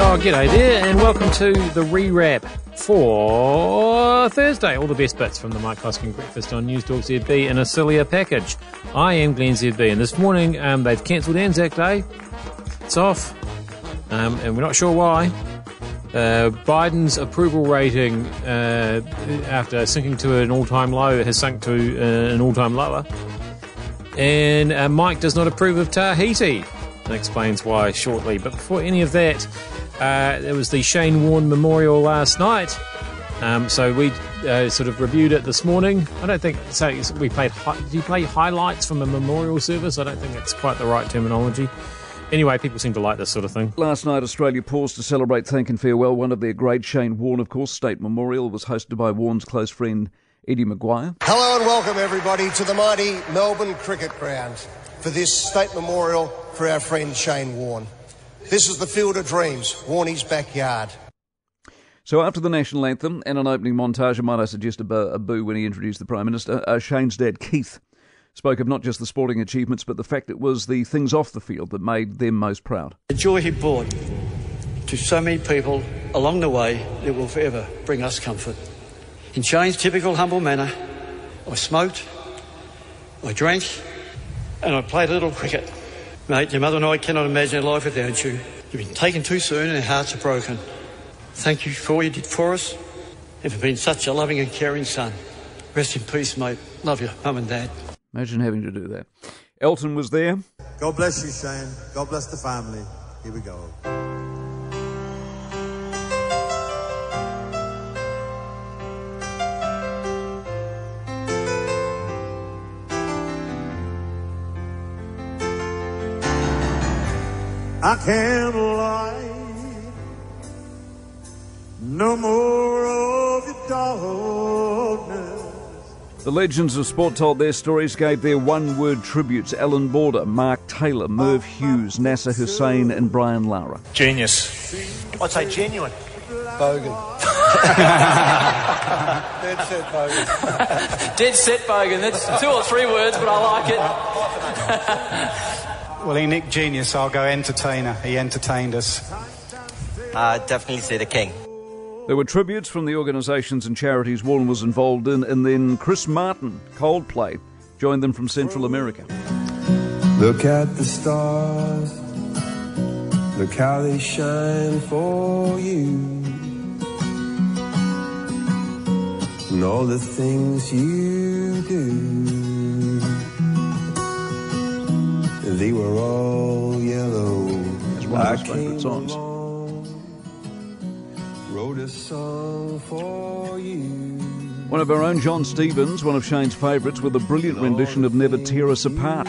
Oh, 0.00 0.16
g'day 0.16 0.48
there, 0.48 0.86
and 0.86 0.96
welcome 1.00 1.28
to 1.32 1.52
the 1.52 1.82
rewrap 1.82 2.44
for 2.78 4.28
Thursday. 4.30 4.76
All 4.76 4.86
the 4.86 4.94
best 4.94 5.18
bits 5.18 5.40
from 5.40 5.50
the 5.50 5.58
Mike 5.58 5.78
Hosking 5.78 6.14
Breakfast 6.14 6.52
on 6.52 6.66
News 6.66 6.84
Talk 6.84 7.00
ZB 7.00 7.50
in 7.50 7.58
a 7.58 7.64
sillier 7.64 8.04
package. 8.04 8.56
I 8.94 9.14
am 9.14 9.34
Glenn 9.34 9.54
ZB, 9.54 9.90
and 9.90 10.00
this 10.00 10.16
morning 10.16 10.56
um, 10.60 10.84
they've 10.84 11.02
cancelled 11.02 11.36
Anzac 11.36 11.74
Day. 11.74 12.04
It's 12.82 12.96
off, 12.96 13.34
um, 14.12 14.38
and 14.40 14.56
we're 14.56 14.62
not 14.62 14.76
sure 14.76 14.92
why. 14.92 15.26
Uh, 16.14 16.50
Biden's 16.64 17.18
approval 17.18 17.64
rating, 17.64 18.24
uh, 18.46 19.00
after 19.48 19.84
sinking 19.84 20.16
to 20.18 20.36
an 20.36 20.52
all-time 20.52 20.92
low, 20.92 21.24
has 21.24 21.36
sunk 21.36 21.60
to 21.62 21.72
uh, 22.00 22.34
an 22.34 22.40
all-time 22.40 22.76
lower. 22.76 23.04
And 24.16 24.72
uh, 24.72 24.88
Mike 24.88 25.18
does 25.18 25.34
not 25.34 25.48
approve 25.48 25.76
of 25.76 25.90
Tahiti, 25.90 26.64
and 27.04 27.14
explains 27.14 27.64
why 27.64 27.90
shortly. 27.90 28.38
But 28.38 28.52
before 28.52 28.80
any 28.80 29.02
of 29.02 29.10
that, 29.10 29.44
uh, 30.00 30.38
there 30.40 30.54
was 30.54 30.70
the 30.70 30.82
Shane 30.82 31.24
Warne 31.28 31.48
Memorial 31.48 32.00
last 32.00 32.38
night. 32.38 32.78
Um, 33.42 33.68
so 33.68 33.92
we 33.94 34.10
uh, 34.48 34.68
sort 34.68 34.88
of 34.88 35.00
reviewed 35.00 35.32
it 35.32 35.44
this 35.44 35.64
morning. 35.64 36.06
I 36.22 36.26
don't 36.26 36.40
think 36.42 36.56
so. 36.70 36.88
We 37.20 37.28
played. 37.28 37.50
Hi- 37.52 37.78
Did 37.80 37.94
you 37.94 38.02
play 38.02 38.22
highlights 38.24 38.86
from 38.86 39.00
a 39.02 39.06
memorial 39.06 39.60
service? 39.60 39.98
I 39.98 40.04
don't 40.04 40.18
think 40.18 40.34
that's 40.34 40.52
quite 40.54 40.78
the 40.78 40.86
right 40.86 41.08
terminology. 41.08 41.68
Anyway, 42.32 42.58
people 42.58 42.78
seem 42.78 42.92
to 42.92 43.00
like 43.00 43.16
this 43.16 43.30
sort 43.30 43.44
of 43.44 43.52
thing. 43.52 43.72
Last 43.76 44.04
night, 44.04 44.22
Australia 44.22 44.60
paused 44.60 44.96
to 44.96 45.02
celebrate 45.02 45.46
Thank 45.46 45.70
and 45.70 45.80
Farewell, 45.80 46.14
one 46.14 46.30
of 46.32 46.40
their 46.40 46.52
great 46.52 46.84
Shane 46.84 47.16
Warne, 47.16 47.40
of 47.40 47.48
course. 47.48 47.70
State 47.70 48.00
Memorial 48.00 48.50
was 48.50 48.64
hosted 48.66 48.96
by 48.96 49.12
Warne's 49.12 49.44
close 49.44 49.70
friend 49.70 50.10
Eddie 50.46 50.64
McGuire. 50.64 51.16
Hello 51.22 51.56
and 51.58 51.64
welcome 51.66 51.96
everybody 51.96 52.50
to 52.50 52.64
the 52.64 52.74
mighty 52.74 53.12
Melbourne 53.32 53.74
Cricket 53.76 54.10
Ground 54.18 54.56
for 55.00 55.10
this 55.10 55.32
state 55.32 55.72
memorial 55.74 56.26
for 56.54 56.68
our 56.68 56.80
friend 56.80 57.16
Shane 57.16 57.56
Warne. 57.56 57.86
This 58.50 58.70
is 58.70 58.78
the 58.78 58.86
Field 58.86 59.18
of 59.18 59.26
Dreams, 59.28 59.84
Warney's 59.86 60.24
backyard. 60.24 60.88
So 62.04 62.22
after 62.22 62.40
the 62.40 62.48
national 62.48 62.86
anthem 62.86 63.22
and 63.26 63.36
an 63.36 63.46
opening 63.46 63.74
montage, 63.74 64.16
and 64.16 64.24
might 64.24 64.40
I 64.40 64.46
suggest 64.46 64.80
a, 64.80 64.84
bo- 64.84 65.10
a 65.10 65.18
boo 65.18 65.44
when 65.44 65.54
he 65.56 65.66
introduced 65.66 65.98
the 65.98 66.06
Prime 66.06 66.24
Minister, 66.24 66.64
uh, 66.66 66.78
Shane's 66.78 67.18
dad, 67.18 67.40
Keith, 67.40 67.78
spoke 68.32 68.58
of 68.58 68.66
not 68.66 68.82
just 68.82 69.00
the 69.00 69.04
sporting 69.04 69.42
achievements, 69.42 69.84
but 69.84 69.98
the 69.98 70.04
fact 70.04 70.30
it 70.30 70.40
was 70.40 70.64
the 70.64 70.84
things 70.84 71.12
off 71.12 71.32
the 71.32 71.42
field 71.42 71.72
that 71.72 71.82
made 71.82 72.20
them 72.20 72.36
most 72.36 72.64
proud. 72.64 72.96
The 73.08 73.14
joy 73.16 73.42
he 73.42 73.50
brought 73.50 73.94
to 74.86 74.96
so 74.96 75.20
many 75.20 75.36
people 75.36 75.82
along 76.14 76.40
the 76.40 76.48
way 76.48 76.86
that 77.04 77.12
will 77.12 77.28
forever 77.28 77.66
bring 77.84 78.02
us 78.02 78.18
comfort. 78.18 78.56
In 79.34 79.42
Shane's 79.42 79.76
typical 79.76 80.16
humble 80.16 80.40
manner, 80.40 80.72
I 81.46 81.54
smoked, 81.54 82.02
I 83.22 83.34
drank, 83.34 83.64
and 84.62 84.74
I 84.74 84.80
played 84.80 85.10
a 85.10 85.12
little 85.12 85.32
cricket. 85.32 85.70
Mate, 86.28 86.52
your 86.52 86.60
mother 86.60 86.76
and 86.76 86.84
I 86.84 86.98
cannot 86.98 87.24
imagine 87.24 87.64
a 87.64 87.66
life 87.66 87.86
without 87.86 88.22
you. 88.22 88.32
You've 88.70 88.84
been 88.84 88.92
taken 88.92 89.22
too 89.22 89.40
soon 89.40 89.68
and 89.68 89.76
our 89.78 89.82
hearts 89.82 90.14
are 90.14 90.18
broken. 90.18 90.58
Thank 91.32 91.64
you 91.64 91.72
for 91.72 91.94
all 91.94 92.02
you 92.02 92.10
did 92.10 92.26
for 92.26 92.52
us 92.52 92.76
and 93.42 93.50
for 93.50 93.58
being 93.58 93.76
such 93.76 94.06
a 94.08 94.12
loving 94.12 94.38
and 94.38 94.52
caring 94.52 94.84
son. 94.84 95.10
Rest 95.74 95.96
in 95.96 96.02
peace, 96.02 96.36
mate. 96.36 96.58
Love 96.84 97.00
you, 97.00 97.08
mum 97.24 97.38
and 97.38 97.48
dad. 97.48 97.70
Imagine 98.12 98.40
having 98.40 98.60
to 98.60 98.70
do 98.70 98.88
that. 98.88 99.06
Elton 99.58 99.94
was 99.94 100.10
there. 100.10 100.38
God 100.78 100.96
bless 100.96 101.24
you, 101.24 101.30
Shane. 101.30 101.72
God 101.94 102.10
bless 102.10 102.26
the 102.26 102.36
family. 102.36 102.84
Here 103.22 103.32
we 103.32 103.40
go. 103.40 104.27
I 117.88 117.96
can't 118.04 118.54
lie. 118.54 119.30
No 121.80 122.18
more 122.18 122.86
of 122.86 123.46
your 123.46 123.66
darkness. 123.66 125.42
The 126.22 126.30
legends 126.30 126.76
of 126.76 126.86
sport 126.86 127.16
told 127.16 127.38
their 127.38 127.54
stories, 127.54 127.96
gave 127.96 128.20
their 128.20 128.36
one 128.36 128.76
word 128.76 129.02
tributes 129.02 129.54
Allan 129.54 129.88
Border, 129.88 130.26
Mark 130.26 130.66
Taylor, 130.66 131.08
Merv 131.08 131.42
Hughes, 131.46 131.98
Nasser 131.98 132.34
Hussain, 132.34 132.90
and 132.90 133.10
Brian 133.10 133.44
Lara. 133.44 133.80
Genius. 133.94 134.74
I'd 135.18 135.30
say 135.30 135.48
genuine. 135.48 135.92
Bogan. 136.58 136.92
Dead 139.40 139.64
set 139.66 139.84
Bogan. 139.86 141.16
Dead 141.16 141.34
set 141.34 141.60
Bogan. 141.60 142.00
That's 142.02 142.26
two 142.38 142.48
or 142.48 142.62
three 142.64 142.84
words, 142.84 143.16
but 143.16 143.28
I 143.28 143.38
like 143.62 143.72
it. 143.72 145.54
Well, 146.04 146.14
he 146.16 146.26
nicked 146.26 146.50
genius. 146.50 146.94
I'll 146.94 147.10
go 147.10 147.24
entertainer. 147.24 147.94
He 147.94 148.16
entertained 148.16 148.74
us. 148.74 149.12
Uh, 150.14 150.38
definitely 150.46 150.80
say 150.80 150.96
the 150.96 151.06
king. 151.06 151.32
There 152.06 152.16
were 152.16 152.24
tributes 152.24 152.68
from 152.68 152.86
the 152.86 152.96
organisations 152.96 153.66
and 153.66 153.76
charities 153.76 154.24
Warne 154.24 154.46
was 154.46 154.62
involved 154.62 155.06
in, 155.08 155.24
and 155.24 155.44
then 155.44 155.76
Chris 155.76 156.08
Martin, 156.08 156.60
Coldplay, 156.76 157.38
joined 157.78 158.02
them 158.02 158.14
from 158.14 158.28
Central 158.28 158.64
America. 158.64 159.02
Look 160.18 160.44
at 160.44 160.74
the 160.76 160.84
stars. 160.84 162.00
Look 163.38 163.54
how 163.54 163.82
they 163.82 163.98
shine 163.98 164.80
for 164.80 165.60
you. 165.60 166.24
And 169.50 169.62
all 169.62 169.84
the 169.84 169.98
things 169.98 170.72
you 170.72 171.62
do. 171.62 172.37
They 175.58 175.72
were 175.72 175.96
all 175.98 176.80
yellow. 176.80 177.48
It's 177.96 178.06
one 178.06 178.20
of 178.20 178.38
his 178.38 178.48
favourite 178.48 178.80
songs. 178.80 179.12
wrote 181.50 181.78
a 181.78 181.88
song 181.88 182.78
for 182.78 183.58
you. 183.58 183.82
One 184.68 184.80
of 184.80 184.88
our 184.92 185.02
own 185.02 185.20
Jon 185.20 185.44
Stevens, 185.44 186.04
one 186.04 186.14
of 186.14 186.24
Shane's 186.24 186.54
favourites, 186.54 187.00
with 187.00 187.16
a 187.16 187.18
brilliant 187.18 187.58
rendition 187.58 188.04
of 188.04 188.14
Never 188.14 188.38
Tear 188.38 188.68
Us 188.68 188.84
Apart. 188.84 189.26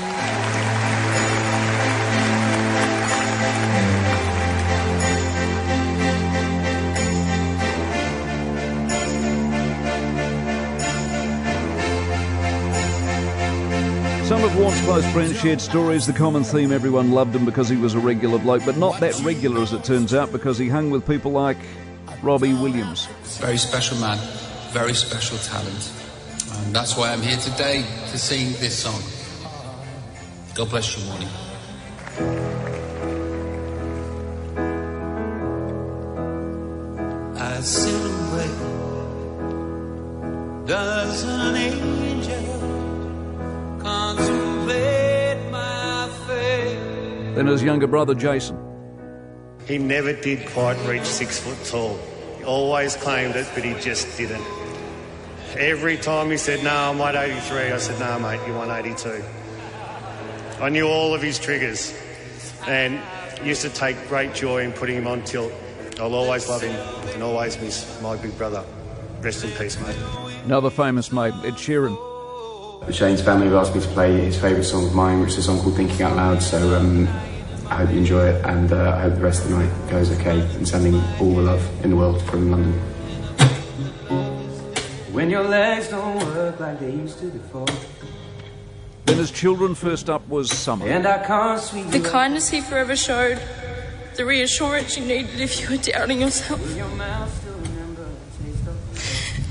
Close 14.82 15.06
friends 15.12 15.40
shared 15.40 15.62
stories. 15.62 16.06
The 16.06 16.14
common 16.14 16.44
theme 16.44 16.72
everyone 16.72 17.12
loved 17.12 17.36
him 17.36 17.46
because 17.46 17.70
he 17.70 17.76
was 17.76 17.94
a 17.96 18.00
regular 18.00 18.38
bloke, 18.38 18.66
but 18.66 18.78
not 18.78 19.00
that 19.00 19.20
regular 19.22 19.62
as 19.62 19.74
it 19.74 19.84
turns 19.84 20.14
out 20.14 20.32
because 20.32 20.58
he 20.58 20.68
hung 20.70 20.90
with 20.90 21.08
people 21.08 21.32
like 21.32 21.58
Robbie 22.22 22.54
Williams. 22.54 23.08
Very 23.40 23.58
special 23.58 23.98
man, 23.98 24.18
very 24.72 24.94
special 24.94 25.38
talent. 25.40 25.92
And 26.52 26.76
that's 26.76 26.98
why 26.98 27.12
I'm 27.12 27.22
here 27.22 27.38
today 27.38 27.86
to 28.12 28.18
sing 28.18 28.54
this 28.60 28.78
song. 28.78 29.02
God 30.56 30.70
bless 30.70 30.98
you, 30.98 31.04
Warnie. 31.10 31.28
I 37.40 37.62
sit 37.62 37.94
away. 37.94 38.80
Does 40.66 41.24
an 41.24 41.56
fate? 47.40 47.46
Then 47.46 47.52
his 47.52 47.64
younger 47.64 47.88
brother 47.88 48.16
Jason. 48.16 48.58
He 49.66 49.78
never 49.78 50.14
did 50.14 50.48
quite 50.50 50.78
reach 50.88 51.06
six 51.06 51.40
foot 51.40 51.58
tall. 51.66 52.00
He 52.38 52.44
always 52.44 52.96
claimed 52.96 53.36
it, 53.36 53.48
but 53.54 53.64
he 53.64 53.74
just 53.76 54.18
didn't. 54.18 54.44
Every 55.58 55.98
time 55.98 56.30
he 56.30 56.38
said, 56.38 56.64
No, 56.64 56.74
I'm 56.74 56.98
183, 57.00 57.72
I 57.72 57.78
said, 57.78 58.00
No, 58.00 58.20
mate, 58.20 58.40
you're 58.48 58.58
182. 58.58 59.24
I 60.62 60.70
knew 60.70 60.88
all 60.88 61.14
of 61.14 61.22
his 61.22 61.40
triggers 61.40 61.94
and 62.68 63.00
used 63.44 63.62
to 63.62 63.70
take 63.70 63.96
great 64.08 64.34
joy 64.34 64.64
in 64.64 64.72
putting 64.72 64.98
him 64.98 65.08
on 65.08 65.24
tilt. 65.24 65.52
I'll 66.00 66.16
always 66.16 66.48
love 66.50 66.62
him 66.62 66.76
and 67.14 67.24
always 67.24 67.60
miss 67.60 68.02
my 68.02 68.16
big 68.18 68.38
brother. 68.38 68.64
Rest 69.22 69.44
in 69.44 69.52
peace, 69.52 69.80
mate. 69.82 69.96
Another 70.46 70.70
famous 70.70 71.12
mate, 71.12 71.34
Ed 71.44 71.54
Sheeran. 71.54 71.98
Shane's 72.92 73.22
family 73.22 73.48
have 73.48 73.56
asked 73.56 73.76
me 73.76 73.82
to 73.82 73.88
play 73.90 74.20
his 74.20 74.40
favourite 74.40 74.64
song 74.64 74.86
of 74.88 74.96
mine, 74.96 75.20
which 75.20 75.32
is 75.32 75.40
a 75.40 75.44
song 75.44 75.60
called 75.60 75.76
Thinking 75.76 76.02
Out 76.02 76.16
Loud. 76.16 76.42
So 76.42 76.76
um, 76.76 77.08
I 77.70 77.76
hope 77.76 77.92
you 77.92 78.00
enjoy 78.00 78.26
it, 78.30 78.44
and 78.46 78.74
uh, 78.74 78.96
I 78.98 79.02
hope 79.02 79.14
the 79.14 79.22
rest 79.22 79.44
of 79.44 79.52
the 79.52 79.58
night 79.58 79.90
goes 79.92 80.12
okay. 80.20 80.40
And 80.56 80.68
sending 80.68 80.96
all 81.20 81.36
the 81.36 81.44
love 81.44 81.84
in 81.84 81.92
the 81.92 81.96
world 81.96 82.20
from 82.24 82.50
London. 82.50 82.74
When 85.14 85.30
your 85.30 85.44
legs 85.44 85.90
don't 85.90 86.18
work 86.18 86.60
like 86.60 86.80
they 86.80 86.92
used 86.92 87.20
to 87.20 87.28
before. 87.28 87.68
Then 89.06 89.18
his 89.18 89.30
children 89.30 89.76
first 89.76 90.10
up 90.10 90.28
was 90.28 90.52
Summer. 90.52 90.88
And 90.88 91.06
I 91.06 91.24
can't 91.24 91.62
sweep 91.62 91.88
The 91.88 92.00
kindness 92.00 92.50
he 92.50 92.62
forever 92.62 92.96
showed, 92.96 93.40
the 94.16 94.26
reassurance 94.26 94.98
you 94.98 95.06
needed 95.06 95.40
if 95.40 95.62
you 95.62 95.70
were 95.70 95.78
doubting 95.78 96.22
yourself, 96.22 96.60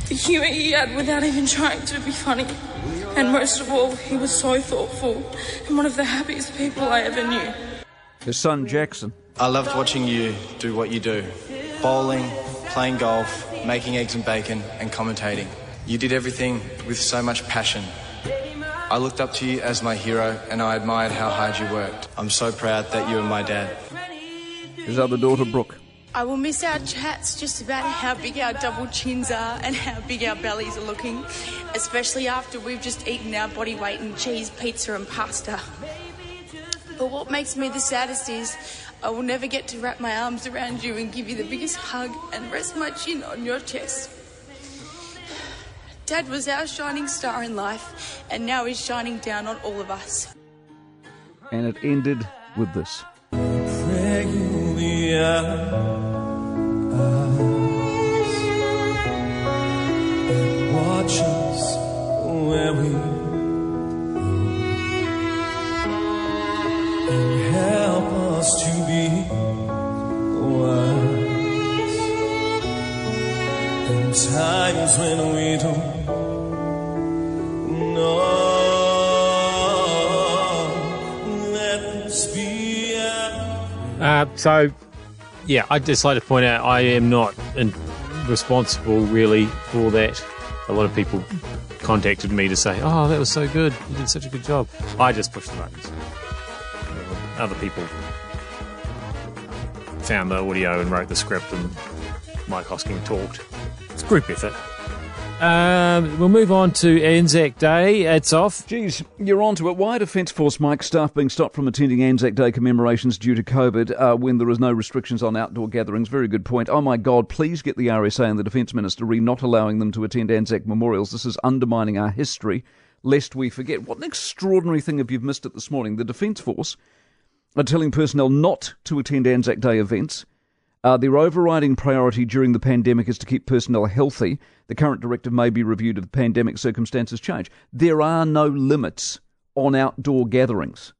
the 0.08 0.14
humour 0.14 0.46
he 0.46 0.72
had 0.72 0.96
without 0.96 1.22
even 1.22 1.46
trying 1.46 1.84
to 1.86 2.00
be 2.00 2.10
funny, 2.10 2.46
and 3.16 3.30
most 3.30 3.60
of 3.60 3.70
all, 3.70 3.94
he 3.94 4.16
was 4.16 4.34
so 4.34 4.60
thoughtful 4.60 5.22
and 5.66 5.76
one 5.76 5.86
of 5.86 5.96
the 5.96 6.04
happiest 6.04 6.56
people 6.56 6.82
I 6.82 7.02
ever 7.02 7.26
knew. 7.26 7.67
His 8.28 8.36
son 8.36 8.66
Jackson. 8.66 9.14
I 9.40 9.46
loved 9.46 9.74
watching 9.74 10.06
you 10.06 10.34
do 10.58 10.76
what 10.76 10.90
you 10.92 11.00
do 11.00 11.24
bowling, 11.80 12.28
playing 12.66 12.98
golf, 12.98 13.30
making 13.64 13.96
eggs 13.96 14.14
and 14.14 14.22
bacon, 14.22 14.60
and 14.80 14.92
commentating. 14.92 15.46
You 15.86 15.96
did 15.96 16.12
everything 16.12 16.60
with 16.86 16.98
so 16.98 17.22
much 17.22 17.48
passion. 17.48 17.82
I 18.90 18.98
looked 18.98 19.22
up 19.22 19.32
to 19.36 19.46
you 19.46 19.62
as 19.62 19.82
my 19.82 19.94
hero 19.94 20.38
and 20.50 20.60
I 20.60 20.76
admired 20.76 21.12
how 21.12 21.30
hard 21.30 21.58
you 21.58 21.72
worked. 21.72 22.08
I'm 22.18 22.28
so 22.28 22.52
proud 22.52 22.92
that 22.92 23.08
you 23.08 23.18
are 23.18 23.22
my 23.22 23.42
dad. 23.42 23.74
His 24.76 24.98
other 24.98 25.16
daughter, 25.16 25.46
Brooke. 25.46 25.76
I 26.14 26.24
will 26.24 26.36
miss 26.36 26.62
our 26.62 26.80
chats 26.80 27.40
just 27.40 27.62
about 27.62 27.84
how 27.84 28.14
big 28.14 28.38
our 28.38 28.52
double 28.52 28.88
chins 28.88 29.30
are 29.30 29.58
and 29.62 29.74
how 29.74 30.02
big 30.06 30.22
our 30.24 30.36
bellies 30.36 30.76
are 30.76 30.84
looking, 30.84 31.24
especially 31.74 32.28
after 32.28 32.60
we've 32.60 32.82
just 32.82 33.08
eaten 33.08 33.34
our 33.34 33.48
body 33.48 33.74
weight 33.74 34.00
in 34.00 34.14
cheese, 34.16 34.50
pizza, 34.50 34.94
and 34.94 35.08
pasta. 35.08 35.58
But 36.98 37.10
what 37.12 37.30
makes 37.30 37.56
me 37.56 37.68
the 37.68 37.78
saddest 37.78 38.28
is 38.28 38.56
I 39.04 39.10
will 39.10 39.22
never 39.22 39.46
get 39.46 39.68
to 39.68 39.78
wrap 39.78 40.00
my 40.00 40.16
arms 40.16 40.48
around 40.48 40.82
you 40.82 40.96
and 40.96 41.12
give 41.12 41.28
you 41.28 41.36
the 41.36 41.44
biggest 41.44 41.76
hug 41.76 42.10
and 42.32 42.50
rest 42.50 42.76
my 42.76 42.90
chin 42.90 43.22
on 43.22 43.44
your 43.44 43.60
chest. 43.60 44.10
Dad 46.06 46.28
was 46.28 46.48
our 46.48 46.66
shining 46.66 47.06
star 47.06 47.44
in 47.44 47.54
life, 47.54 48.24
and 48.30 48.44
now 48.44 48.64
he's 48.64 48.84
shining 48.84 49.18
down 49.18 49.46
on 49.46 49.56
all 49.58 49.80
of 49.80 49.90
us. 49.90 50.34
And 51.52 51.66
it 51.66 51.76
ended 51.82 52.26
with 52.56 52.72
this. 52.74 53.04
Pray 53.30 54.26
you 54.26 54.74
the 54.74 55.18
eyes 55.18 55.68
and 60.30 60.74
watch 60.74 61.37
Uh, 84.00 84.26
so, 84.36 84.70
yeah, 85.46 85.66
I'd 85.70 85.84
just 85.84 86.04
like 86.04 86.20
to 86.20 86.26
point 86.26 86.44
out 86.44 86.64
I 86.64 86.80
am 86.80 87.10
not 87.10 87.34
in, 87.56 87.72
responsible 88.28 89.00
really 89.00 89.46
for 89.46 89.90
that. 89.90 90.22
A 90.68 90.72
lot 90.72 90.84
of 90.84 90.94
people 90.94 91.24
contacted 91.80 92.30
me 92.30 92.48
to 92.48 92.56
say, 92.56 92.78
"Oh, 92.82 93.08
that 93.08 93.18
was 93.18 93.30
so 93.30 93.48
good! 93.48 93.72
You 93.90 93.96
did 93.96 94.08
such 94.10 94.26
a 94.26 94.28
good 94.28 94.44
job." 94.44 94.68
I 94.98 95.12
just 95.12 95.32
pushed 95.32 95.50
the 95.50 95.56
buttons. 95.56 95.90
Other 97.38 97.54
people 97.56 97.84
found 100.00 100.30
the 100.30 100.36
audio 100.36 100.80
and 100.80 100.90
wrote 100.90 101.08
the 101.08 101.16
script, 101.16 101.52
and 101.52 101.70
Mike 102.46 102.66
Hosking 102.66 103.02
talked. 103.04 103.40
It's 103.90 104.02
group 104.02 104.28
effort. 104.28 104.54
Um, 105.40 106.18
we'll 106.18 106.28
move 106.28 106.50
on 106.50 106.72
to 106.72 107.00
Anzac 107.00 107.58
Day. 107.58 108.02
It's 108.02 108.32
off. 108.32 108.66
Geez, 108.66 109.04
you're 109.18 109.40
on 109.40 109.54
to 109.54 109.68
it. 109.68 109.76
Why 109.76 109.96
Defence 109.98 110.32
Force 110.32 110.58
Mike 110.58 110.82
staff 110.82 111.14
being 111.14 111.28
stopped 111.28 111.54
from 111.54 111.68
attending 111.68 112.02
Anzac 112.02 112.34
Day 112.34 112.50
commemorations 112.50 113.18
due 113.18 113.36
to 113.36 113.44
COVID 113.44 113.94
uh, 113.96 114.16
when 114.16 114.38
there 114.38 114.50
is 114.50 114.58
no 114.58 114.72
restrictions 114.72 115.22
on 115.22 115.36
outdoor 115.36 115.68
gatherings? 115.68 116.08
Very 116.08 116.26
good 116.26 116.44
point. 116.44 116.68
Oh 116.68 116.80
my 116.80 116.96
God, 116.96 117.28
please 117.28 117.62
get 117.62 117.76
the 117.76 117.86
RSA 117.86 118.28
and 118.28 118.36
the 118.36 118.42
Defence 118.42 118.74
Minister 118.74 119.04
re 119.04 119.20
not 119.20 119.42
allowing 119.42 119.78
them 119.78 119.92
to 119.92 120.02
attend 120.02 120.32
Anzac 120.32 120.66
memorials. 120.66 121.12
This 121.12 121.24
is 121.24 121.38
undermining 121.44 121.98
our 121.98 122.10
history, 122.10 122.64
lest 123.04 123.36
we 123.36 123.48
forget. 123.48 123.86
What 123.86 123.98
an 123.98 124.04
extraordinary 124.04 124.80
thing 124.80 124.98
if 124.98 125.08
you've 125.08 125.22
missed 125.22 125.46
it 125.46 125.54
this 125.54 125.70
morning? 125.70 125.96
The 125.96 126.04
Defence 126.04 126.40
Force 126.40 126.76
are 127.54 127.62
telling 127.62 127.92
personnel 127.92 128.28
not 128.28 128.74
to 128.84 128.98
attend 128.98 129.28
Anzac 129.28 129.60
Day 129.60 129.78
events. 129.78 130.26
Uh, 130.88 130.96
their 130.96 131.18
overriding 131.18 131.76
priority 131.76 132.24
during 132.24 132.52
the 132.52 132.58
pandemic 132.58 133.10
is 133.10 133.18
to 133.18 133.26
keep 133.26 133.44
personnel 133.44 133.84
healthy. 133.84 134.38
The 134.68 134.74
current 134.74 135.02
directive 135.02 135.34
may 135.34 135.50
be 135.50 135.62
reviewed 135.62 135.98
if 135.98 136.04
the 136.04 136.08
pandemic 136.08 136.56
circumstances 136.56 137.20
change. 137.20 137.50
There 137.70 138.00
are 138.00 138.24
no 138.24 138.46
limits 138.46 139.20
on 139.54 139.74
outdoor 139.74 140.26
gatherings. 140.26 140.94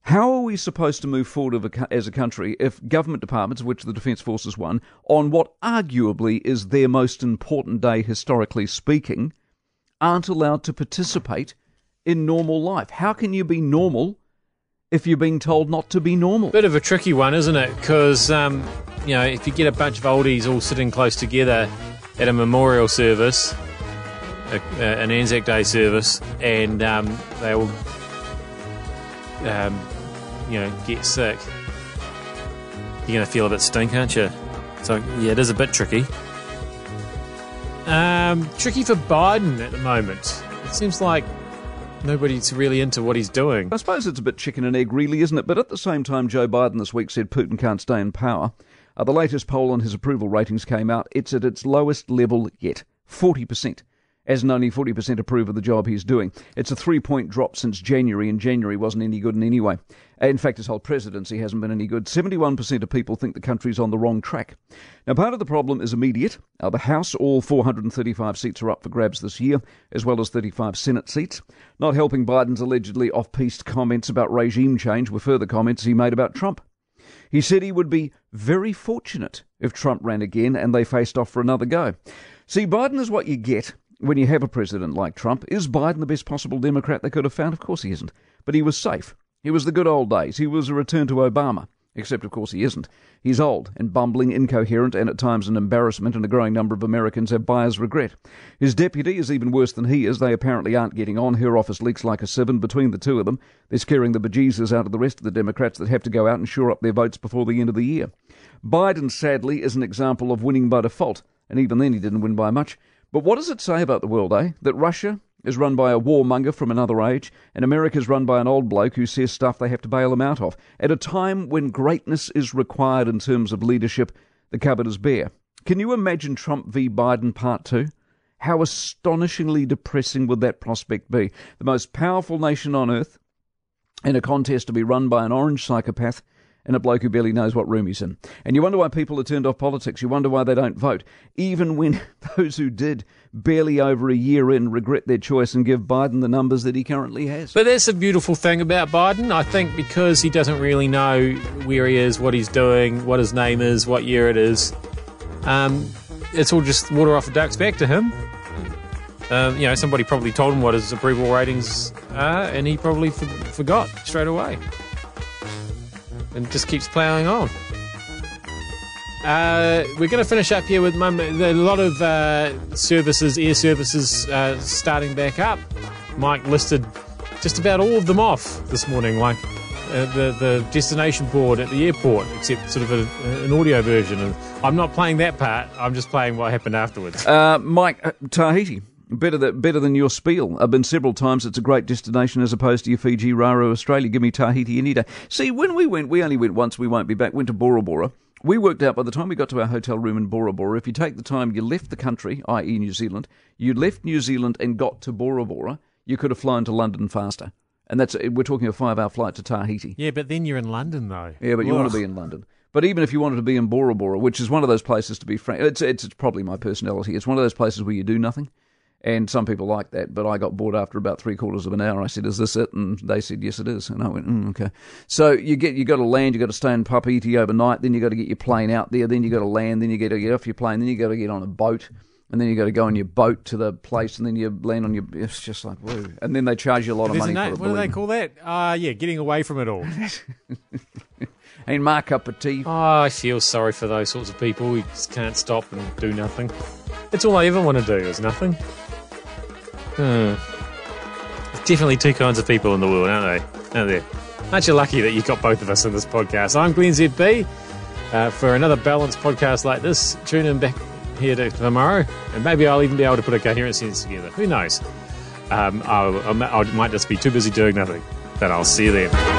How 0.00 0.32
are 0.32 0.40
we 0.40 0.56
supposed 0.56 1.02
to 1.02 1.06
move 1.06 1.28
forward 1.28 1.72
as 1.92 2.08
a 2.08 2.10
country 2.10 2.56
if 2.58 2.84
government 2.88 3.20
departments, 3.20 3.62
which 3.62 3.84
the 3.84 3.92
Defence 3.92 4.20
Force 4.20 4.44
is 4.44 4.58
one, 4.58 4.80
on 5.08 5.30
what 5.30 5.52
arguably 5.60 6.40
is 6.44 6.70
their 6.70 6.88
most 6.88 7.22
important 7.22 7.80
day 7.80 8.02
historically 8.02 8.66
speaking, 8.66 9.32
aren't 10.00 10.26
allowed 10.26 10.64
to 10.64 10.72
participate 10.72 11.54
in 12.04 12.26
normal 12.26 12.60
life? 12.60 12.90
How 12.90 13.12
can 13.12 13.32
you 13.32 13.44
be 13.44 13.60
normal 13.60 14.18
if 14.90 15.06
you're 15.06 15.16
being 15.16 15.38
told 15.38 15.70
not 15.70 15.90
to 15.90 16.00
be 16.00 16.16
normal? 16.16 16.50
Bit 16.50 16.64
of 16.64 16.74
a 16.74 16.80
tricky 16.80 17.12
one, 17.12 17.34
isn't 17.34 17.54
it? 17.54 17.72
Because 17.76 18.28
um, 18.28 18.64
you 19.06 19.14
know, 19.14 19.24
if 19.24 19.46
you 19.46 19.52
get 19.52 19.66
a 19.66 19.72
bunch 19.72 19.98
of 19.98 20.04
oldies 20.04 20.50
all 20.50 20.60
sitting 20.60 20.90
close 20.90 21.16
together 21.16 21.68
at 22.18 22.28
a 22.28 22.32
memorial 22.32 22.88
service, 22.88 23.54
a, 24.50 24.60
a, 24.78 25.02
an 25.02 25.10
Anzac 25.10 25.44
Day 25.44 25.62
service, 25.62 26.20
and 26.40 26.82
um, 26.82 27.18
they 27.40 27.52
all, 27.52 27.70
um, 29.44 29.78
you 30.48 30.60
know, 30.60 30.72
get 30.86 31.04
sick, 31.04 31.38
you're 33.00 33.16
going 33.16 33.26
to 33.26 33.26
feel 33.26 33.46
a 33.46 33.50
bit 33.50 33.60
stink, 33.60 33.94
aren't 33.94 34.14
you? 34.14 34.30
So 34.82 34.96
yeah, 35.18 35.32
it 35.32 35.38
is 35.38 35.50
a 35.50 35.54
bit 35.54 35.72
tricky. 35.72 36.04
Um, 37.86 38.48
tricky 38.58 38.84
for 38.84 38.94
Biden 38.94 39.58
at 39.58 39.72
the 39.72 39.78
moment. 39.78 40.44
It 40.64 40.74
seems 40.74 41.00
like 41.00 41.24
nobody's 42.04 42.52
really 42.52 42.80
into 42.80 43.02
what 43.02 43.16
he's 43.16 43.28
doing. 43.28 43.68
I 43.72 43.76
suppose 43.76 44.06
it's 44.06 44.20
a 44.20 44.22
bit 44.22 44.36
chicken 44.36 44.64
and 44.64 44.76
egg, 44.76 44.92
really, 44.92 45.20
isn't 45.22 45.36
it? 45.36 45.46
But 45.46 45.58
at 45.58 45.68
the 45.68 45.78
same 45.78 46.04
time, 46.04 46.28
Joe 46.28 46.46
Biden 46.46 46.78
this 46.78 46.94
week 46.94 47.10
said 47.10 47.30
Putin 47.30 47.58
can't 47.58 47.80
stay 47.80 48.00
in 48.00 48.12
power. 48.12 48.52
Uh, 48.96 49.04
the 49.04 49.12
latest 49.12 49.46
poll 49.46 49.70
on 49.70 49.80
his 49.80 49.94
approval 49.94 50.28
ratings 50.28 50.64
came 50.64 50.90
out. 50.90 51.08
It's 51.12 51.32
at 51.32 51.44
its 51.44 51.64
lowest 51.64 52.10
level 52.10 52.48
yet 52.58 52.84
40%, 53.08 53.82
as 54.26 54.42
and 54.42 54.52
only 54.52 54.70
40% 54.70 55.18
approve 55.18 55.48
of 55.48 55.54
the 55.54 55.60
job 55.60 55.86
he's 55.86 56.04
doing. 56.04 56.32
It's 56.56 56.70
a 56.70 56.76
three 56.76 57.00
point 57.00 57.28
drop 57.28 57.56
since 57.56 57.80
January, 57.80 58.28
and 58.28 58.40
January 58.40 58.76
wasn't 58.76 59.02
any 59.02 59.18
good 59.18 59.34
in 59.34 59.42
any 59.42 59.60
way. 59.60 59.78
In 60.20 60.38
fact, 60.38 60.58
his 60.58 60.68
whole 60.68 60.78
presidency 60.78 61.38
hasn't 61.38 61.60
been 61.60 61.72
any 61.72 61.88
good. 61.88 62.04
71% 62.04 62.82
of 62.82 62.90
people 62.90 63.16
think 63.16 63.34
the 63.34 63.40
country's 63.40 63.80
on 63.80 63.90
the 63.90 63.98
wrong 63.98 64.20
track. 64.20 64.56
Now, 65.06 65.14
part 65.14 65.32
of 65.32 65.40
the 65.40 65.44
problem 65.44 65.80
is 65.80 65.92
immediate. 65.92 66.38
Uh, 66.60 66.70
the 66.70 66.78
House, 66.78 67.14
all 67.16 67.40
435 67.40 68.38
seats 68.38 68.62
are 68.62 68.70
up 68.70 68.84
for 68.84 68.88
grabs 68.88 69.20
this 69.20 69.40
year, 69.40 69.60
as 69.90 70.04
well 70.04 70.20
as 70.20 70.28
35 70.28 70.76
Senate 70.76 71.08
seats. 71.08 71.42
Not 71.80 71.94
helping 71.94 72.24
Biden's 72.24 72.60
allegedly 72.60 73.10
off 73.10 73.32
piste 73.32 73.64
comments 73.64 74.08
about 74.08 74.32
regime 74.32 74.78
change 74.78 75.10
were 75.10 75.18
further 75.18 75.46
comments 75.46 75.82
he 75.82 75.94
made 75.94 76.12
about 76.12 76.34
Trump. 76.34 76.60
He 77.30 77.40
said 77.40 77.62
he 77.62 77.72
would 77.72 77.90
be 77.90 78.12
very 78.32 78.72
fortunate 78.72 79.42
if 79.60 79.72
Trump 79.72 80.00
ran 80.04 80.22
again 80.22 80.56
and 80.56 80.74
they 80.74 80.84
faced 80.84 81.18
off 81.18 81.28
for 81.28 81.40
another 81.40 81.66
go. 81.66 81.94
See, 82.46 82.66
Biden 82.66 82.98
is 82.98 83.10
what 83.10 83.26
you 83.26 83.36
get 83.36 83.74
when 83.98 84.18
you 84.18 84.26
have 84.26 84.42
a 84.42 84.48
president 84.48 84.94
like 84.94 85.14
Trump. 85.14 85.44
Is 85.48 85.68
Biden 85.68 86.00
the 86.00 86.06
best 86.06 86.26
possible 86.26 86.58
Democrat 86.58 87.02
they 87.02 87.10
could 87.10 87.24
have 87.24 87.32
found? 87.32 87.52
Of 87.52 87.60
course 87.60 87.82
he 87.82 87.92
isn't. 87.92 88.12
But 88.44 88.54
he 88.54 88.62
was 88.62 88.76
safe. 88.76 89.14
He 89.42 89.50
was 89.50 89.64
the 89.64 89.72
good 89.72 89.86
old 89.86 90.10
days. 90.10 90.36
He 90.36 90.46
was 90.46 90.68
a 90.68 90.74
return 90.74 91.06
to 91.08 91.14
Obama. 91.14 91.68
Except, 91.94 92.24
of 92.24 92.30
course, 92.30 92.52
he 92.52 92.62
isn't. 92.62 92.88
He's 93.22 93.38
old 93.38 93.70
and 93.76 93.92
bumbling, 93.92 94.32
incoherent, 94.32 94.94
and 94.94 95.10
at 95.10 95.18
times 95.18 95.46
an 95.46 95.58
embarrassment, 95.58 96.16
and 96.16 96.24
a 96.24 96.28
growing 96.28 96.54
number 96.54 96.74
of 96.74 96.82
Americans 96.82 97.30
have 97.30 97.44
buyer's 97.44 97.78
regret. 97.78 98.14
His 98.58 98.74
deputy 98.74 99.18
is 99.18 99.30
even 99.30 99.50
worse 99.50 99.72
than 99.72 99.84
he 99.84 100.06
is. 100.06 100.18
They 100.18 100.32
apparently 100.32 100.74
aren't 100.74 100.94
getting 100.94 101.18
on. 101.18 101.34
Her 101.34 101.58
office 101.58 101.82
leaks 101.82 102.02
like 102.02 102.22
a 102.22 102.26
sieve, 102.26 102.60
between 102.60 102.92
the 102.92 102.98
two 102.98 103.20
of 103.20 103.26
them, 103.26 103.38
they're 103.68 103.78
scaring 103.78 104.12
the 104.12 104.20
bejesus 104.20 104.72
out 104.72 104.86
of 104.86 104.92
the 104.92 104.98
rest 104.98 105.20
of 105.20 105.24
the 105.24 105.30
Democrats 105.30 105.78
that 105.78 105.88
have 105.88 106.02
to 106.04 106.10
go 106.10 106.26
out 106.26 106.38
and 106.38 106.48
shore 106.48 106.70
up 106.70 106.80
their 106.80 106.92
votes 106.94 107.18
before 107.18 107.44
the 107.44 107.60
end 107.60 107.68
of 107.68 107.74
the 107.74 107.84
year. 107.84 108.10
Biden, 108.64 109.10
sadly, 109.10 109.62
is 109.62 109.76
an 109.76 109.82
example 109.82 110.32
of 110.32 110.42
winning 110.42 110.70
by 110.70 110.80
default, 110.80 111.22
and 111.50 111.58
even 111.58 111.76
then 111.76 111.92
he 111.92 111.98
didn't 111.98 112.22
win 112.22 112.34
by 112.34 112.50
much. 112.50 112.78
But 113.12 113.24
what 113.24 113.36
does 113.36 113.50
it 113.50 113.60
say 113.60 113.82
about 113.82 114.00
the 114.00 114.06
world, 114.06 114.32
eh? 114.32 114.52
That 114.62 114.74
Russia 114.74 115.20
is 115.44 115.56
run 115.56 115.76
by 115.76 115.92
a 115.92 116.00
warmonger 116.00 116.54
from 116.54 116.70
another 116.70 117.00
age, 117.00 117.32
and 117.54 117.64
America's 117.64 118.08
run 118.08 118.24
by 118.24 118.40
an 118.40 118.46
old 118.46 118.68
bloke 118.68 118.94
who 118.94 119.06
says 119.06 119.32
stuff 119.32 119.58
they 119.58 119.68
have 119.68 119.82
to 119.82 119.88
bail 119.88 120.12
him 120.12 120.20
out 120.20 120.40
of. 120.40 120.56
At 120.78 120.90
a 120.90 120.96
time 120.96 121.48
when 121.48 121.70
greatness 121.70 122.30
is 122.30 122.54
required 122.54 123.08
in 123.08 123.18
terms 123.18 123.52
of 123.52 123.62
leadership, 123.62 124.12
the 124.50 124.58
cupboard 124.58 124.86
is 124.86 124.98
bare. 124.98 125.30
Can 125.64 125.80
you 125.80 125.92
imagine 125.92 126.34
Trump 126.34 126.68
v. 126.68 126.88
Biden 126.88 127.34
Part 127.34 127.64
2? 127.64 127.86
How 128.38 128.62
astonishingly 128.62 129.66
depressing 129.66 130.26
would 130.26 130.40
that 130.40 130.60
prospect 130.60 131.10
be? 131.10 131.30
The 131.58 131.64
most 131.64 131.92
powerful 131.92 132.38
nation 132.38 132.74
on 132.74 132.90
earth 132.90 133.18
in 134.04 134.16
a 134.16 134.20
contest 134.20 134.66
to 134.66 134.72
be 134.72 134.82
run 134.82 135.08
by 135.08 135.24
an 135.24 135.32
orange 135.32 135.64
psychopath 135.64 136.22
and 136.64 136.76
a 136.76 136.80
bloke 136.80 137.02
who 137.02 137.08
barely 137.08 137.32
knows 137.32 137.54
what 137.54 137.68
room 137.68 137.86
he's 137.86 138.02
in. 138.02 138.16
And 138.44 138.54
you 138.54 138.62
wonder 138.62 138.78
why 138.78 138.88
people 138.88 139.18
are 139.18 139.24
turned 139.24 139.46
off 139.46 139.58
politics. 139.58 140.00
You 140.00 140.08
wonder 140.08 140.28
why 140.28 140.44
they 140.44 140.54
don't 140.54 140.78
vote. 140.78 141.02
Even 141.36 141.76
when 141.76 142.00
those 142.36 142.56
who 142.56 142.70
did 142.70 143.04
barely 143.34 143.80
over 143.80 144.10
a 144.10 144.14
year 144.14 144.50
in 144.50 144.70
regret 144.70 145.06
their 145.06 145.18
choice 145.18 145.54
and 145.54 145.64
give 145.64 145.80
Biden 145.82 146.20
the 146.20 146.28
numbers 146.28 146.62
that 146.62 146.76
he 146.76 146.84
currently 146.84 147.26
has. 147.26 147.52
But 147.52 147.64
that's 147.64 147.88
a 147.88 147.94
beautiful 147.94 148.34
thing 148.34 148.60
about 148.60 148.88
Biden. 148.88 149.32
I 149.32 149.42
think 149.42 149.74
because 149.74 150.22
he 150.22 150.30
doesn't 150.30 150.60
really 150.60 150.88
know 150.88 151.32
where 151.64 151.86
he 151.86 151.96
is, 151.96 152.20
what 152.20 152.34
he's 152.34 152.48
doing, 152.48 153.04
what 153.06 153.18
his 153.18 153.32
name 153.32 153.60
is, 153.60 153.86
what 153.86 154.04
year 154.04 154.28
it 154.28 154.36
is. 154.36 154.72
Um, 155.44 155.90
it's 156.32 156.52
all 156.52 156.60
just 156.62 156.92
water 156.92 157.16
off 157.16 157.26
a 157.26 157.32
duck's 157.32 157.56
back 157.56 157.76
to 157.78 157.86
him. 157.86 158.12
Um, 159.30 159.56
you 159.56 159.66
know, 159.66 159.74
somebody 159.74 160.04
probably 160.04 160.30
told 160.30 160.52
him 160.52 160.60
what 160.60 160.74
his 160.74 160.92
approval 160.92 161.32
ratings 161.32 161.92
are, 162.10 162.44
and 162.44 162.66
he 162.66 162.76
probably 162.76 163.08
for- 163.08 163.24
forgot 163.26 163.88
straight 164.04 164.26
away. 164.26 164.58
And 166.34 166.50
just 166.50 166.68
keeps 166.68 166.88
ploughing 166.88 167.26
on. 167.26 167.48
Uh, 169.24 169.84
we're 170.00 170.08
going 170.08 170.22
to 170.22 170.28
finish 170.28 170.50
up 170.50 170.64
here 170.64 170.82
with 170.82 171.00
are 171.00 171.20
a 171.20 171.52
lot 171.54 171.78
of 171.78 172.02
uh, 172.02 172.74
services, 172.74 173.38
air 173.38 173.54
services, 173.54 174.28
uh, 174.28 174.58
starting 174.58 175.14
back 175.14 175.38
up. 175.38 175.60
Mike 176.16 176.44
listed 176.48 176.84
just 177.40 177.58
about 177.58 177.78
all 177.80 177.96
of 177.96 178.06
them 178.06 178.18
off 178.18 178.60
this 178.68 178.88
morning, 178.88 179.18
like 179.18 179.36
uh, 179.92 180.06
the 180.14 180.34
the 180.40 180.66
destination 180.72 181.26
board 181.26 181.60
at 181.60 181.70
the 181.70 181.86
airport, 181.86 182.26
except 182.36 182.70
sort 182.70 182.82
of 182.82 182.92
a, 182.92 183.44
an 183.44 183.52
audio 183.52 183.80
version. 183.80 184.18
And 184.18 184.34
I'm 184.64 184.74
not 184.74 184.92
playing 184.92 185.18
that 185.18 185.38
part. 185.38 185.68
I'm 185.78 185.94
just 185.94 186.08
playing 186.08 186.36
what 186.36 186.50
happened 186.50 186.74
afterwards. 186.74 187.24
Uh, 187.24 187.58
Mike, 187.60 188.04
uh, 188.04 188.12
Tahiti. 188.30 188.82
Better 189.12 189.36
than, 189.36 189.60
better 189.60 189.78
than 189.78 189.94
your 189.94 190.10
spiel. 190.10 190.56
I've 190.58 190.70
been 190.70 190.84
several 190.84 191.12
times. 191.12 191.44
It's 191.44 191.58
a 191.58 191.62
great 191.62 191.86
destination 191.86 192.40
as 192.40 192.52
opposed 192.52 192.84
to 192.84 192.90
your 192.90 192.98
Fiji, 192.98 193.32
Raro, 193.32 193.70
Australia. 193.70 194.08
Give 194.08 194.22
me 194.22 194.30
Tahiti 194.30 194.78
any 194.78 194.94
day. 194.94 195.04
See, 195.28 195.50
when 195.50 195.74
we 195.74 195.86
went, 195.86 196.08
we 196.08 196.22
only 196.22 196.36
went 196.36 196.54
once. 196.54 196.78
We 196.78 196.88
won't 196.88 197.08
be 197.08 197.14
back. 197.14 197.34
Went 197.34 197.48
to 197.48 197.52
Bora 197.52 197.82
Bora. 197.82 198.10
We 198.42 198.58
worked 198.58 198.82
out 198.82 198.96
by 198.96 199.04
the 199.04 199.12
time 199.12 199.28
we 199.28 199.36
got 199.36 199.48
to 199.50 199.60
our 199.60 199.66
hotel 199.68 199.98
room 199.98 200.16
in 200.16 200.26
Bora 200.26 200.52
Bora, 200.52 200.76
if 200.76 200.88
you 200.88 200.92
take 200.92 201.16
the 201.16 201.22
time 201.22 201.52
you 201.52 201.62
left 201.62 201.90
the 201.90 201.96
country, 201.96 202.42
i.e. 202.48 202.78
New 202.78 202.92
Zealand, 202.92 203.28
you 203.56 203.72
left 203.72 204.04
New 204.04 204.20
Zealand 204.20 204.56
and 204.58 204.76
got 204.76 205.00
to 205.02 205.12
Bora 205.12 205.44
Bora, 205.44 205.78
you 206.06 206.16
could 206.16 206.32
have 206.32 206.38
flown 206.38 206.64
to 206.64 206.72
London 206.72 207.06
faster. 207.06 207.52
And 207.86 208.00
that's 208.00 208.16
eh, 208.16 208.28
we're 208.32 208.42
talking 208.42 208.66
a 208.66 208.72
five-hour 208.72 209.10
flight 209.10 209.36
to 209.36 209.44
Tahiti. 209.44 209.94
Yeah, 209.96 210.10
but 210.10 210.28
then 210.28 210.44
you're 210.44 210.58
in 210.58 210.70
London, 210.70 211.08
though. 211.08 211.34
Yeah, 211.40 211.54
but 211.54 211.66
you 211.66 211.72
Ugh. 211.72 211.80
want 211.82 211.92
to 211.92 211.98
be 211.98 212.02
in 212.02 212.16
London. 212.16 212.44
But 212.72 212.84
even 212.84 213.04
if 213.04 213.12
you 213.12 213.20
wanted 213.20 213.36
to 213.36 213.42
be 213.42 213.56
in 213.56 213.66
Bora 213.66 213.94
Bora, 213.94 214.18
which 214.18 214.40
is 214.40 214.50
one 214.50 214.64
of 214.64 214.68
those 214.68 214.82
places 214.82 215.18
to 215.20 215.26
be 215.26 215.36
frank, 215.36 215.60
it's, 215.60 215.82
it's 215.82 216.02
it's 216.02 216.14
probably 216.14 216.42
my 216.42 216.56
personality. 216.56 217.14
It's 217.14 217.26
one 217.26 217.36
of 217.36 217.44
those 217.44 217.54
places 217.54 217.82
where 217.82 217.94
you 217.94 218.02
do 218.02 218.18
nothing, 218.18 218.50
and 219.04 219.28
some 219.28 219.44
people 219.44 219.66
like 219.66 219.90
that. 219.90 220.14
But 220.14 220.26
I 220.26 220.38
got 220.38 220.56
bored 220.56 220.74
after 220.74 220.96
about 220.98 221.20
three 221.20 221.36
quarters 221.36 221.66
of 221.66 221.72
an 221.72 221.80
hour. 221.80 222.00
I 222.02 222.06
said, 222.06 222.24
"Is 222.26 222.38
this 222.38 222.56
it?" 222.56 222.72
And 222.72 222.98
they 223.00 223.20
said, 223.20 223.42
"Yes, 223.42 223.58
it 223.58 223.68
is." 223.68 223.90
And 223.90 224.02
I 224.02 224.08
went, 224.08 224.26
mm, 224.26 224.50
"Okay." 224.50 224.70
So 225.06 225.32
you 225.32 225.56
get 225.56 225.74
you 225.74 225.84
got 225.84 225.96
to 225.96 226.04
land, 226.04 226.34
you 226.34 226.38
got 226.40 226.46
to 226.46 226.52
stay 226.52 226.72
in 226.72 226.84
Papeete 226.84 227.36
overnight, 227.36 227.82
then 227.82 227.94
you 227.94 228.00
got 228.00 228.10
to 228.10 228.16
get 228.16 228.26
your 228.28 228.36
plane 228.36 228.70
out 228.70 228.92
there, 228.92 229.06
then 229.06 229.22
you 229.22 229.30
got 229.30 229.40
to 229.40 229.46
land, 229.46 229.82
then 229.82 229.90
you 229.90 229.98
got 229.98 230.08
to 230.10 230.20
get 230.20 230.32
off 230.32 230.46
your 230.46 230.54
plane, 230.54 230.80
then 230.80 230.88
you 230.88 230.96
got 230.96 231.08
to 231.08 231.16
get 231.16 231.30
on 231.30 231.42
a 231.42 231.46
boat. 231.46 231.88
And 232.30 232.40
then 232.40 232.48
you 232.48 232.56
got 232.56 232.64
to 232.64 232.72
go 232.72 232.86
on 232.86 232.96
your 232.96 233.04
boat 233.04 233.44
to 233.46 233.58
the 233.58 233.74
place, 233.74 234.16
and 234.16 234.26
then 234.26 234.36
you 234.36 234.58
land 234.62 234.86
on 234.86 234.94
your. 234.94 235.04
It's 235.12 235.38
just 235.42 235.66
like 235.66 235.76
woo. 235.82 236.14
And 236.22 236.34
then 236.34 236.46
they 236.46 236.56
charge 236.56 236.86
you 236.86 236.94
a 236.94 236.96
lot 236.96 237.10
of 237.10 237.12
There's 237.12 237.20
money 237.24 237.34
name- 237.34 237.48
for 237.50 237.54
it. 237.56 237.60
what 237.60 237.68
do 237.68 237.76
they 237.76 237.88
call 237.88 238.06
that? 238.06 238.32
Uh, 238.42 238.72
yeah, 238.72 238.92
getting 238.92 239.18
away 239.18 239.42
from 239.42 239.60
it 239.60 239.68
all. 239.68 239.84
And 241.66 241.84
my 241.84 242.00
cup 242.00 242.28
of 242.28 242.38
tea. 242.38 242.64
Oh, 242.66 243.02
I 243.02 243.08
feel 243.08 243.40
sorry 243.40 243.72
for 243.72 243.86
those 243.86 244.10
sorts 244.10 244.30
of 244.30 244.38
people 244.38 244.68
who 244.68 244.82
just 244.82 245.12
can't 245.12 245.36
stop 245.36 245.70
and 245.72 245.96
do 245.96 246.12
nothing. 246.12 246.50
It's 247.12 247.24
all 247.24 247.36
I 247.36 247.46
ever 247.46 247.60
want 247.60 247.78
to 247.78 247.84
do 247.84 247.96
is 247.96 248.20
nothing. 248.20 248.54
Hmm. 249.94 250.34
There's 251.52 251.64
definitely 251.66 251.96
two 251.98 252.14
kinds 252.14 252.38
of 252.38 252.46
people 252.46 252.74
in 252.74 252.80
the 252.80 252.88
world, 252.88 253.08
aren't 253.08 253.42
they? 253.42 253.78
Aren't 253.78 253.90
there? 253.90 254.04
Aren't 254.52 254.66
you 254.66 254.74
lucky 254.74 255.00
that 255.00 255.12
you've 255.12 255.26
got 255.26 255.40
both 255.40 255.62
of 255.62 255.70
us 255.70 255.84
in 255.84 255.92
this 255.92 256.04
podcast? 256.04 256.56
I'm 256.56 256.72
Glenn 256.72 256.92
ZB. 256.92 257.46
Uh, 258.12 258.30
for 258.30 258.54
another 258.54 258.76
balanced 258.76 259.18
podcast 259.20 259.64
like 259.64 259.80
this, 259.80 260.18
tune 260.26 260.44
in 260.44 260.58
back 260.58 260.74
here 261.18 261.34
to 261.34 261.50
tomorrow, 261.50 262.04
and 262.34 262.44
maybe 262.44 262.66
I'll 262.66 262.82
even 262.82 262.96
be 262.98 263.04
able 263.04 263.16
to 263.16 263.22
put 263.22 263.32
a 263.32 263.38
coherent 263.38 263.76
sentence 263.76 264.02
together. 264.02 264.28
Who 264.30 264.46
knows? 264.46 264.82
Um, 265.50 265.82
I, 265.86 266.08
I 266.08 266.62
might 266.74 266.90
just 266.90 267.08
be 267.08 267.16
too 267.16 267.30
busy 267.30 267.50
doing 267.50 267.74
nothing. 267.76 268.02
Then 268.38 268.52
I'll 268.52 268.64
see 268.64 268.86
you 268.86 268.92
then. 268.92 269.31